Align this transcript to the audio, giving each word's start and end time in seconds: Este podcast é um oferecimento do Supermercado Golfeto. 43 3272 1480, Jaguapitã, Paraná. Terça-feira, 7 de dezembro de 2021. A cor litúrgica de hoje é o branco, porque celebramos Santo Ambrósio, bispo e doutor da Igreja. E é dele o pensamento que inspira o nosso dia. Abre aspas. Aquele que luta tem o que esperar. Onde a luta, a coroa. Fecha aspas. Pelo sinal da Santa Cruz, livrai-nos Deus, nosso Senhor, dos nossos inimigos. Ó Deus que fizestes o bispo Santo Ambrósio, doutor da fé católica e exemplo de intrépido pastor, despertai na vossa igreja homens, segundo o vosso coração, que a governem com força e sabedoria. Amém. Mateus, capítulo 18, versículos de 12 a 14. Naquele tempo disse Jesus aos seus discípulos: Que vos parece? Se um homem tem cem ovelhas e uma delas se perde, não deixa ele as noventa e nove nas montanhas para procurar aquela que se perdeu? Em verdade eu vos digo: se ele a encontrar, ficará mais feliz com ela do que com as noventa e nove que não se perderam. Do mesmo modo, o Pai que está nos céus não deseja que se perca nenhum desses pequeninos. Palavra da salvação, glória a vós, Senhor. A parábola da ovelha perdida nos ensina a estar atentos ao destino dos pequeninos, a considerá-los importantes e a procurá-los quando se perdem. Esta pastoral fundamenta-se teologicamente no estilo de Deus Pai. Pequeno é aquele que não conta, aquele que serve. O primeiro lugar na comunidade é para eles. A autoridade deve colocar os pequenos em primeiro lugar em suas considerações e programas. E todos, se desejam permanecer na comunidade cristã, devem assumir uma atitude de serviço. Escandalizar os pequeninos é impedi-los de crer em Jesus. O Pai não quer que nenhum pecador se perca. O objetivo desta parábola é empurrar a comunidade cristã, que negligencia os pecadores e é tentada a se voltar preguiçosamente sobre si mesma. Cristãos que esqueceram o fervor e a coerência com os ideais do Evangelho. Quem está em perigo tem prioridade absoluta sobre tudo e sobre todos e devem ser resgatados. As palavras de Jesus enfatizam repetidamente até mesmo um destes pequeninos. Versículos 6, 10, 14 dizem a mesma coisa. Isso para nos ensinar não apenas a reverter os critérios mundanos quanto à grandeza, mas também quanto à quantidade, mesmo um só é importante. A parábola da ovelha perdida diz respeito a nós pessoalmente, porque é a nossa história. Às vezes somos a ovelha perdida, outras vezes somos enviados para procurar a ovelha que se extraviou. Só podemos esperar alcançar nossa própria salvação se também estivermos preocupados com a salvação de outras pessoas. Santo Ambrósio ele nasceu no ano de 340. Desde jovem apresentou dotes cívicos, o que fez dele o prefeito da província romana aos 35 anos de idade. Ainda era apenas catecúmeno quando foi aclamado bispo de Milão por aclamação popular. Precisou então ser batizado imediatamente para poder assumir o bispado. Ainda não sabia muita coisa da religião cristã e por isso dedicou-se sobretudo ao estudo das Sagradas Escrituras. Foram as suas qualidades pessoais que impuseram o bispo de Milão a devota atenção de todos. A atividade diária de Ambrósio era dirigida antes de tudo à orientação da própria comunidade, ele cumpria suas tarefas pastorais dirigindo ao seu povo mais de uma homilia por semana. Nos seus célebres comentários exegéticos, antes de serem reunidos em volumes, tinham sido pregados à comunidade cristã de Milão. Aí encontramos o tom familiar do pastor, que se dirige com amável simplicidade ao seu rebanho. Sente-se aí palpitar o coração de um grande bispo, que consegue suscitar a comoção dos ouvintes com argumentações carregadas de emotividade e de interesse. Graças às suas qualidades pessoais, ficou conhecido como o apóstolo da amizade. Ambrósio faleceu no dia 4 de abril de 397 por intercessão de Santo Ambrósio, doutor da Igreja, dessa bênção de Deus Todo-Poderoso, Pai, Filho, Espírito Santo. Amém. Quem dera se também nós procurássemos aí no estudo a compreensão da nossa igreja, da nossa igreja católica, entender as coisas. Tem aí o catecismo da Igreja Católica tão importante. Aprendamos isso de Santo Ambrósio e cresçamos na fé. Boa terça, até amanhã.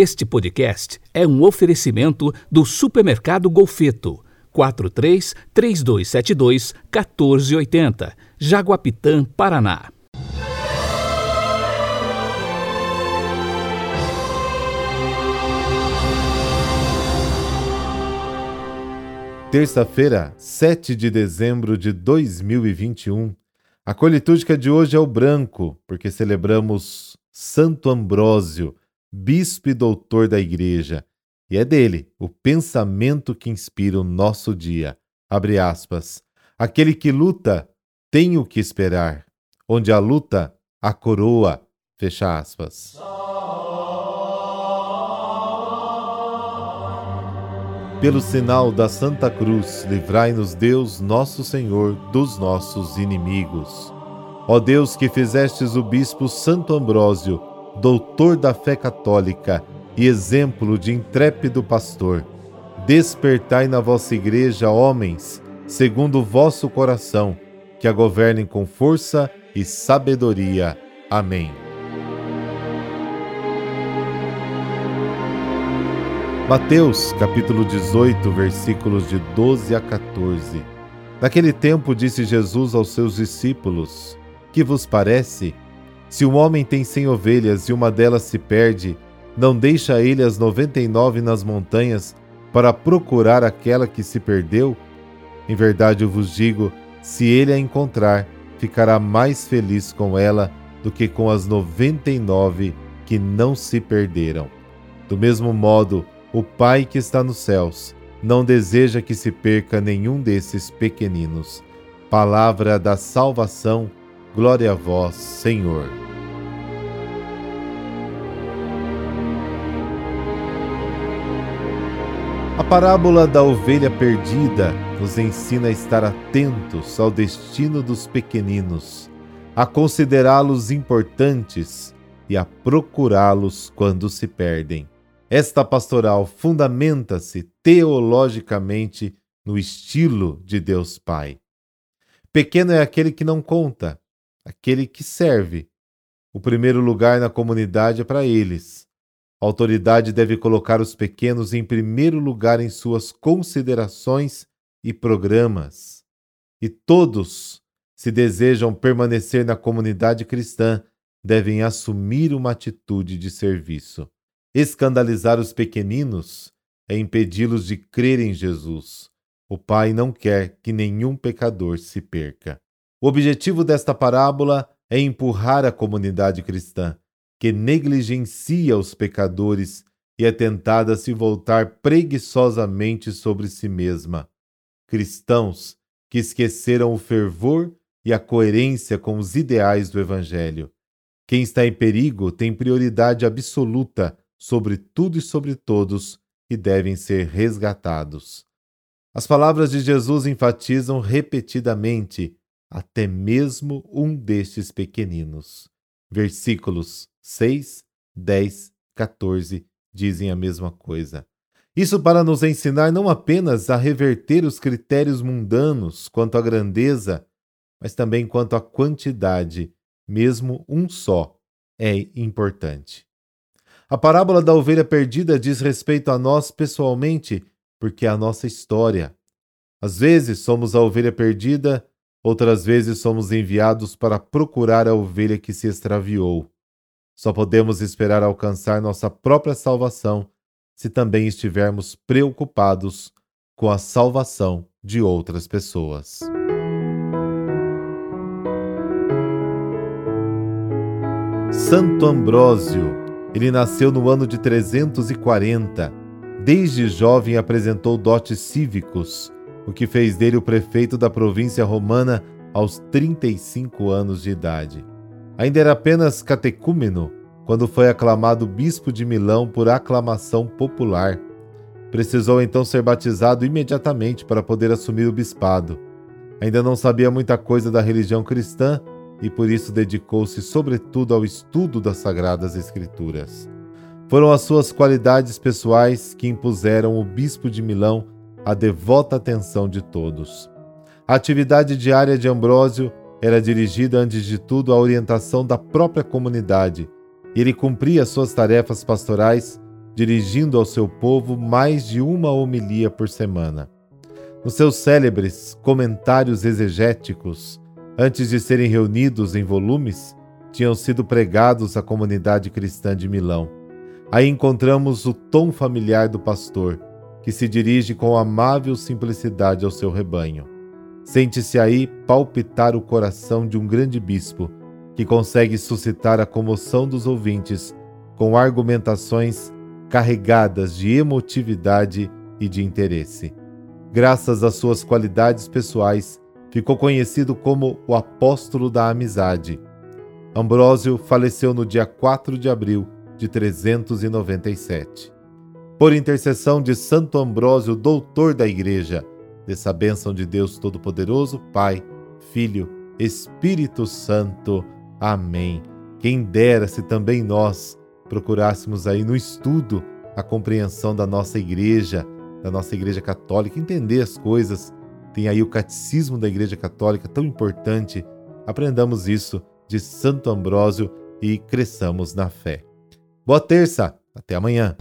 Este 0.00 0.24
podcast 0.24 1.00
é 1.12 1.26
um 1.26 1.42
oferecimento 1.42 2.32
do 2.48 2.64
Supermercado 2.64 3.50
Golfeto. 3.50 4.24
43 4.52 5.34
3272 5.52 6.72
1480, 6.84 8.16
Jaguapitã, 8.38 9.24
Paraná. 9.24 9.90
Terça-feira, 19.50 20.32
7 20.36 20.94
de 20.94 21.10
dezembro 21.10 21.76
de 21.76 21.92
2021. 21.92 23.34
A 23.84 23.92
cor 23.92 24.12
litúrgica 24.12 24.56
de 24.56 24.70
hoje 24.70 24.94
é 24.94 25.00
o 25.00 25.06
branco, 25.08 25.76
porque 25.88 26.08
celebramos 26.08 27.16
Santo 27.32 27.90
Ambrósio, 27.90 28.76
bispo 29.12 29.68
e 29.68 29.74
doutor 29.74 30.28
da 30.28 30.38
Igreja. 30.38 31.04
E 31.50 31.56
é 31.56 31.64
dele 31.64 32.12
o 32.18 32.28
pensamento 32.28 33.34
que 33.34 33.50
inspira 33.50 33.98
o 33.98 34.04
nosso 34.04 34.54
dia. 34.54 34.98
Abre 35.30 35.58
aspas. 35.58 36.22
Aquele 36.58 36.94
que 36.94 37.10
luta 37.10 37.68
tem 38.10 38.36
o 38.36 38.44
que 38.44 38.60
esperar. 38.60 39.24
Onde 39.68 39.92
a 39.92 39.98
luta, 39.98 40.54
a 40.80 40.92
coroa. 40.92 41.62
Fecha 41.98 42.38
aspas. 42.38 42.98
Pelo 48.00 48.20
sinal 48.20 48.70
da 48.70 48.88
Santa 48.88 49.28
Cruz, 49.28 49.84
livrai-nos 49.90 50.54
Deus, 50.54 51.00
nosso 51.00 51.42
Senhor, 51.42 51.94
dos 52.12 52.38
nossos 52.38 52.96
inimigos. 52.96 53.92
Ó 54.46 54.60
Deus 54.60 54.94
que 54.94 55.08
fizestes 55.08 55.74
o 55.74 55.82
bispo 55.82 56.28
Santo 56.28 56.74
Ambrósio, 56.74 57.42
doutor 57.80 58.36
da 58.36 58.52
fé 58.52 58.74
católica 58.76 59.62
e 59.96 60.06
exemplo 60.06 60.78
de 60.78 60.92
intrépido 60.92 61.62
pastor, 61.62 62.24
despertai 62.86 63.66
na 63.66 63.80
vossa 63.80 64.14
igreja 64.14 64.70
homens, 64.70 65.42
segundo 65.66 66.20
o 66.20 66.24
vosso 66.24 66.68
coração, 66.68 67.36
que 67.78 67.86
a 67.86 67.92
governem 67.92 68.46
com 68.46 68.66
força 68.66 69.30
e 69.54 69.64
sabedoria. 69.64 70.76
Amém. 71.10 71.50
Mateus, 76.48 77.12
capítulo 77.18 77.64
18, 77.64 78.30
versículos 78.32 79.08
de 79.08 79.18
12 79.36 79.74
a 79.74 79.80
14. 79.80 80.62
Naquele 81.20 81.52
tempo 81.52 81.94
disse 81.94 82.24
Jesus 82.24 82.74
aos 82.74 82.88
seus 82.88 83.16
discípulos: 83.16 84.18
Que 84.50 84.64
vos 84.64 84.86
parece? 84.86 85.54
Se 86.08 86.24
um 86.24 86.34
homem 86.34 86.64
tem 86.64 86.84
cem 86.84 87.06
ovelhas 87.06 87.68
e 87.68 87.72
uma 87.72 87.90
delas 87.90 88.22
se 88.22 88.38
perde, 88.38 88.96
não 89.36 89.56
deixa 89.56 90.02
ele 90.02 90.22
as 90.22 90.38
noventa 90.38 90.80
e 90.80 90.88
nove 90.88 91.20
nas 91.20 91.44
montanhas 91.44 92.16
para 92.52 92.72
procurar 92.72 93.44
aquela 93.44 93.86
que 93.86 94.02
se 94.02 94.18
perdeu? 94.18 94.76
Em 95.48 95.54
verdade 95.54 96.04
eu 96.04 96.08
vos 96.08 96.34
digo: 96.34 96.72
se 97.02 97.26
ele 97.26 97.52
a 97.52 97.58
encontrar, 97.58 98.26
ficará 98.58 98.98
mais 98.98 99.46
feliz 99.46 99.92
com 99.92 100.18
ela 100.18 100.50
do 100.82 100.90
que 100.90 101.06
com 101.08 101.30
as 101.30 101.46
noventa 101.46 102.10
e 102.10 102.18
nove 102.18 102.74
que 103.04 103.18
não 103.18 103.54
se 103.54 103.80
perderam. 103.80 104.48
Do 105.08 105.16
mesmo 105.16 105.52
modo, 105.52 106.04
o 106.32 106.42
Pai 106.42 106.84
que 106.84 106.98
está 106.98 107.22
nos 107.22 107.38
céus 107.38 107.94
não 108.22 108.44
deseja 108.44 109.00
que 109.00 109.14
se 109.14 109.30
perca 109.30 109.80
nenhum 109.80 110.20
desses 110.20 110.70
pequeninos. 110.70 111.62
Palavra 112.10 112.78
da 112.78 112.96
salvação, 112.96 113.90
glória 114.38 114.70
a 114.70 114.74
vós, 114.76 115.16
Senhor. 115.16 115.90
A 122.56 122.62
parábola 122.62 123.26
da 123.26 123.42
ovelha 123.42 123.90
perdida 123.90 124.72
nos 125.00 125.18
ensina 125.18 125.66
a 125.66 125.70
estar 125.72 126.04
atentos 126.04 127.00
ao 127.00 127.10
destino 127.10 127.82
dos 127.82 128.06
pequeninos, 128.06 129.10
a 129.56 129.66
considerá-los 129.66 130.70
importantes 130.70 131.92
e 132.28 132.36
a 132.36 132.44
procurá-los 132.44 133.72
quando 133.74 134.08
se 134.08 134.28
perdem. 134.28 134.88
Esta 135.28 135.64
pastoral 135.64 136.26
fundamenta-se 136.26 137.42
teologicamente 137.60 139.16
no 139.44 139.58
estilo 139.58 140.40
de 140.44 140.60
Deus 140.60 140.96
Pai. 140.96 141.40
Pequeno 142.32 142.70
é 142.70 142.80
aquele 142.80 143.10
que 143.10 143.24
não 143.24 143.42
conta, 143.42 143.98
aquele 144.48 144.86
que 144.86 145.04
serve. 145.04 145.68
O 146.32 146.40
primeiro 146.40 146.80
lugar 146.80 147.20
na 147.20 147.28
comunidade 147.28 148.00
é 148.00 148.04
para 148.04 148.24
eles. 148.24 148.86
A 149.40 149.46
autoridade 149.46 150.12
deve 150.12 150.36
colocar 150.36 150.80
os 150.80 150.94
pequenos 150.94 151.52
em 151.52 151.62
primeiro 151.62 152.18
lugar 152.18 152.58
em 152.58 152.70
suas 152.70 153.12
considerações 153.12 154.46
e 154.82 154.92
programas. 154.92 156.02
E 156.62 156.68
todos, 156.68 157.62
se 157.94 158.10
desejam 158.10 158.74
permanecer 158.74 159.44
na 159.44 159.54
comunidade 159.54 160.24
cristã, 160.24 160.82
devem 161.22 161.62
assumir 161.62 162.32
uma 162.32 162.52
atitude 162.52 163.18
de 163.18 163.30
serviço. 163.30 164.08
Escandalizar 164.54 165.38
os 165.38 165.52
pequeninos 165.52 166.52
é 166.88 166.96
impedi-los 166.96 167.66
de 167.66 167.76
crer 167.76 168.18
em 168.18 168.32
Jesus. 168.32 169.10
O 169.48 169.58
Pai 169.58 169.92
não 169.92 170.10
quer 170.10 170.58
que 170.62 170.72
nenhum 170.72 171.16
pecador 171.16 171.78
se 171.78 172.00
perca. 172.00 172.60
O 173.00 173.06
objetivo 173.06 173.62
desta 173.62 173.94
parábola 173.94 174.68
é 174.90 174.98
empurrar 174.98 175.64
a 175.64 175.70
comunidade 175.70 176.42
cristã, 176.42 176.98
que 177.38 177.52
negligencia 177.52 178.76
os 178.76 178.92
pecadores 178.92 179.84
e 180.18 180.24
é 180.24 180.32
tentada 180.32 180.94
a 180.94 180.96
se 180.96 181.12
voltar 181.12 181.78
preguiçosamente 181.80 183.12
sobre 183.12 183.48
si 183.48 183.68
mesma. 183.68 184.28
Cristãos 184.88 185.76
que 186.10 186.18
esqueceram 186.18 186.92
o 186.92 186.98
fervor 186.98 187.72
e 188.04 188.12
a 188.12 188.18
coerência 188.18 188.98
com 188.98 189.18
os 189.18 189.36
ideais 189.36 189.90
do 189.90 190.00
Evangelho. 190.00 190.72
Quem 191.28 191.42
está 191.42 191.64
em 191.64 191.72
perigo 191.72 192.32
tem 192.32 192.52
prioridade 192.52 193.24
absoluta 193.24 194.18
sobre 194.36 194.76
tudo 194.76 195.18
e 195.18 195.20
sobre 195.20 195.54
todos 195.54 196.18
e 196.50 196.56
devem 196.56 196.96
ser 196.96 197.26
resgatados. 197.26 198.44
As 199.14 199.26
palavras 199.26 199.70
de 199.70 199.80
Jesus 199.80 200.26
enfatizam 200.26 201.00
repetidamente 201.00 202.34
até 202.70 203.06
mesmo 203.06 203.88
um 203.92 204.14
destes 204.14 204.70
pequeninos. 204.70 205.68
Versículos 206.10 207.08
6, 207.20 207.84
10, 208.14 208.72
14 208.94 209.66
dizem 209.92 210.30
a 210.30 210.36
mesma 210.36 210.70
coisa. 210.70 211.26
Isso 211.74 212.00
para 212.00 212.24
nos 212.24 212.42
ensinar 212.42 212.90
não 212.90 213.08
apenas 213.08 213.70
a 213.70 213.76
reverter 213.76 214.44
os 214.44 214.58
critérios 214.58 215.22
mundanos 215.22 216.08
quanto 216.08 216.36
à 216.36 216.40
grandeza, 216.40 217.24
mas 217.80 217.94
também 217.94 218.26
quanto 218.26 218.56
à 218.56 218.60
quantidade, 218.60 219.72
mesmo 220.06 220.64
um 220.68 220.88
só 220.88 221.38
é 221.78 222.08
importante. 222.16 223.06
A 223.88 223.96
parábola 223.96 224.42
da 224.42 224.52
ovelha 224.52 224.84
perdida 224.84 225.38
diz 225.38 225.60
respeito 225.60 226.10
a 226.10 226.18
nós 226.18 226.50
pessoalmente, 226.50 227.44
porque 227.78 228.04
é 228.04 228.08
a 228.08 228.18
nossa 228.18 228.46
história. 228.46 229.16
Às 229.80 229.98
vezes 229.98 230.40
somos 230.40 230.74
a 230.74 230.80
ovelha 230.80 231.12
perdida, 231.12 231.86
outras 232.22 232.64
vezes 232.64 232.98
somos 232.98 233.32
enviados 233.32 233.96
para 233.96 234.18
procurar 234.18 234.86
a 234.88 234.94
ovelha 234.94 235.38
que 235.38 235.52
se 235.52 235.66
extraviou. 235.66 236.46
Só 237.16 237.32
podemos 237.32 237.80
esperar 237.80 238.22
alcançar 238.22 238.80
nossa 238.80 239.10
própria 239.10 239.54
salvação 239.54 240.28
se 240.76 240.88
também 240.88 241.26
estivermos 241.26 241.94
preocupados 241.94 243.12
com 243.56 243.68
a 243.70 243.78
salvação 243.78 244.66
de 244.82 245.02
outras 245.02 245.48
pessoas. 245.48 246.20
Santo 251.50 252.06
Ambrósio 252.06 253.08
ele 253.34 253.50
nasceu 253.50 253.92
no 253.92 254.08
ano 254.08 254.26
de 254.26 254.38
340. 254.38 255.92
Desde 256.44 256.88
jovem 256.88 257.36
apresentou 257.36 257.98
dotes 257.98 258.38
cívicos, 258.38 259.30
o 259.68 259.72
que 259.72 259.86
fez 259.86 260.16
dele 260.16 260.38
o 260.38 260.40
prefeito 260.40 260.96
da 260.96 261.10
província 261.10 261.62
romana 261.62 262.24
aos 262.54 262.78
35 262.90 263.90
anos 263.90 264.22
de 264.22 264.30
idade. 264.30 264.82
Ainda 265.36 265.60
era 265.60 265.72
apenas 265.72 266.22
catecúmeno 266.22 267.12
quando 267.44 267.68
foi 267.68 267.86
aclamado 267.86 268.46
bispo 268.46 268.90
de 268.90 269.04
Milão 269.04 269.46
por 269.46 269.68
aclamação 269.68 270.46
popular. 270.46 271.20
Precisou 271.90 272.40
então 272.40 272.64
ser 272.64 272.80
batizado 272.80 273.44
imediatamente 273.44 274.24
para 274.24 274.42
poder 274.42 274.72
assumir 274.72 275.06
o 275.06 275.12
bispado. 275.12 275.78
Ainda 276.40 276.62
não 276.62 276.74
sabia 276.74 277.10
muita 277.10 277.36
coisa 277.36 277.70
da 277.70 277.82
religião 277.82 278.24
cristã 278.24 278.80
e 279.20 279.28
por 279.28 279.50
isso 279.50 279.70
dedicou-se 279.70 280.40
sobretudo 280.40 281.12
ao 281.12 281.26
estudo 281.26 281.78
das 281.78 281.98
Sagradas 281.98 282.56
Escrituras. 282.56 283.50
Foram 284.08 284.32
as 284.32 284.40
suas 284.40 284.72
qualidades 284.72 285.38
pessoais 285.38 286.14
que 286.14 286.26
impuseram 286.26 286.98
o 286.98 287.04
bispo 287.04 287.50
de 287.50 287.60
Milão 287.60 288.16
a 288.44 288.54
devota 288.54 289.16
atenção 289.16 289.68
de 289.68 289.82
todos. 289.82 290.50
A 291.06 291.14
atividade 291.14 291.76
diária 291.76 292.18
de 292.18 292.28
Ambrósio 292.28 292.92
era 293.20 293.40
dirigida 293.40 293.98
antes 293.98 294.24
de 294.24 294.38
tudo 294.38 294.72
à 294.72 294.78
orientação 294.78 295.44
da 295.44 295.58
própria 295.58 296.04
comunidade, 296.04 296.88
ele 297.40 297.52
cumpria 297.52 298.04
suas 298.04 298.32
tarefas 298.32 298.82
pastorais 298.82 299.60
dirigindo 299.94 300.56
ao 300.56 300.64
seu 300.64 300.88
povo 300.88 301.36
mais 301.36 301.86
de 301.86 302.00
uma 302.00 302.30
homilia 302.30 302.90
por 302.90 303.08
semana. 303.08 303.68
Nos 304.44 304.54
seus 304.54 304.76
célebres 304.76 305.58
comentários 305.62 306.44
exegéticos, 306.44 307.60
antes 307.98 308.30
de 308.30 308.38
serem 308.38 308.68
reunidos 308.68 309.34
em 309.34 309.42
volumes, 309.42 310.16
tinham 310.52 310.74
sido 310.74 311.04
pregados 311.04 311.76
à 311.76 311.82
comunidade 311.82 312.48
cristã 312.48 312.96
de 312.96 313.08
Milão. 313.08 313.48
Aí 314.10 314.26
encontramos 314.26 315.04
o 315.04 315.12
tom 315.12 315.52
familiar 315.52 316.08
do 316.08 316.18
pastor, 316.18 316.80
que 317.22 317.32
se 317.32 317.48
dirige 317.48 317.94
com 317.94 318.16
amável 318.16 318.74
simplicidade 318.76 319.64
ao 319.64 319.70
seu 319.70 319.90
rebanho. 319.90 320.46
Sente-se 321.04 321.58
aí 321.58 321.86
palpitar 322.06 322.76
o 322.76 322.80
coração 322.80 323.46
de 323.46 323.56
um 323.58 323.66
grande 323.66 323.98
bispo, 323.98 324.50
que 324.94 325.04
consegue 325.04 325.56
suscitar 325.56 326.20
a 326.20 326.26
comoção 326.26 326.86
dos 326.86 327.06
ouvintes 327.06 327.74
com 328.16 328.36
argumentações 328.36 329.52
carregadas 329.88 330.76
de 330.76 330.92
emotividade 330.92 332.10
e 332.38 332.48
de 332.48 332.62
interesse. 332.62 333.32
Graças 333.92 334.44
às 334.44 334.56
suas 334.56 334.84
qualidades 334.84 335.48
pessoais, 335.48 336.20
ficou 336.50 336.76
conhecido 336.76 337.34
como 337.34 337.78
o 337.86 337.94
apóstolo 337.94 338.68
da 338.68 338.90
amizade. 338.90 339.58
Ambrósio 340.34 340.98
faleceu 340.98 341.54
no 341.54 341.64
dia 341.64 341.86
4 341.86 342.36
de 342.36 342.50
abril 342.50 342.86
de 343.16 343.28
397 343.28 345.17
por 345.78 345.92
intercessão 345.92 346.60
de 346.60 346.74
Santo 346.74 347.18
Ambrósio, 347.18 347.76
doutor 347.76 348.34
da 348.34 348.48
Igreja, 348.48 349.04
dessa 349.46 349.72
bênção 349.72 350.12
de 350.12 350.26
Deus 350.26 350.58
Todo-Poderoso, 350.58 351.38
Pai, 351.52 351.80
Filho, 352.32 352.68
Espírito 352.98 353.86
Santo. 353.86 354.64
Amém. 354.98 355.62
Quem 356.00 356.24
dera 356.24 356.66
se 356.66 356.82
também 356.82 357.22
nós 357.22 357.78
procurássemos 358.08 358.88
aí 358.88 359.04
no 359.04 359.14
estudo 359.14 359.84
a 360.16 360.22
compreensão 360.22 360.96
da 360.96 361.06
nossa 361.06 361.38
igreja, 361.38 362.04
da 362.42 362.50
nossa 362.50 362.74
igreja 362.74 363.00
católica, 363.00 363.58
entender 363.58 364.02
as 364.02 364.18
coisas. 364.18 364.72
Tem 365.14 365.28
aí 365.28 365.40
o 365.42 365.48
catecismo 365.48 366.18
da 366.18 366.28
Igreja 366.28 366.56
Católica 366.56 367.08
tão 367.08 367.24
importante. 367.24 368.04
Aprendamos 368.46 369.08
isso 369.08 369.40
de 369.68 369.78
Santo 369.80 370.28
Ambrósio 370.28 370.90
e 371.22 371.38
cresçamos 371.38 372.14
na 372.14 372.28
fé. 372.28 372.64
Boa 373.24 373.40
terça, 373.40 373.94
até 374.14 374.34
amanhã. 374.34 374.76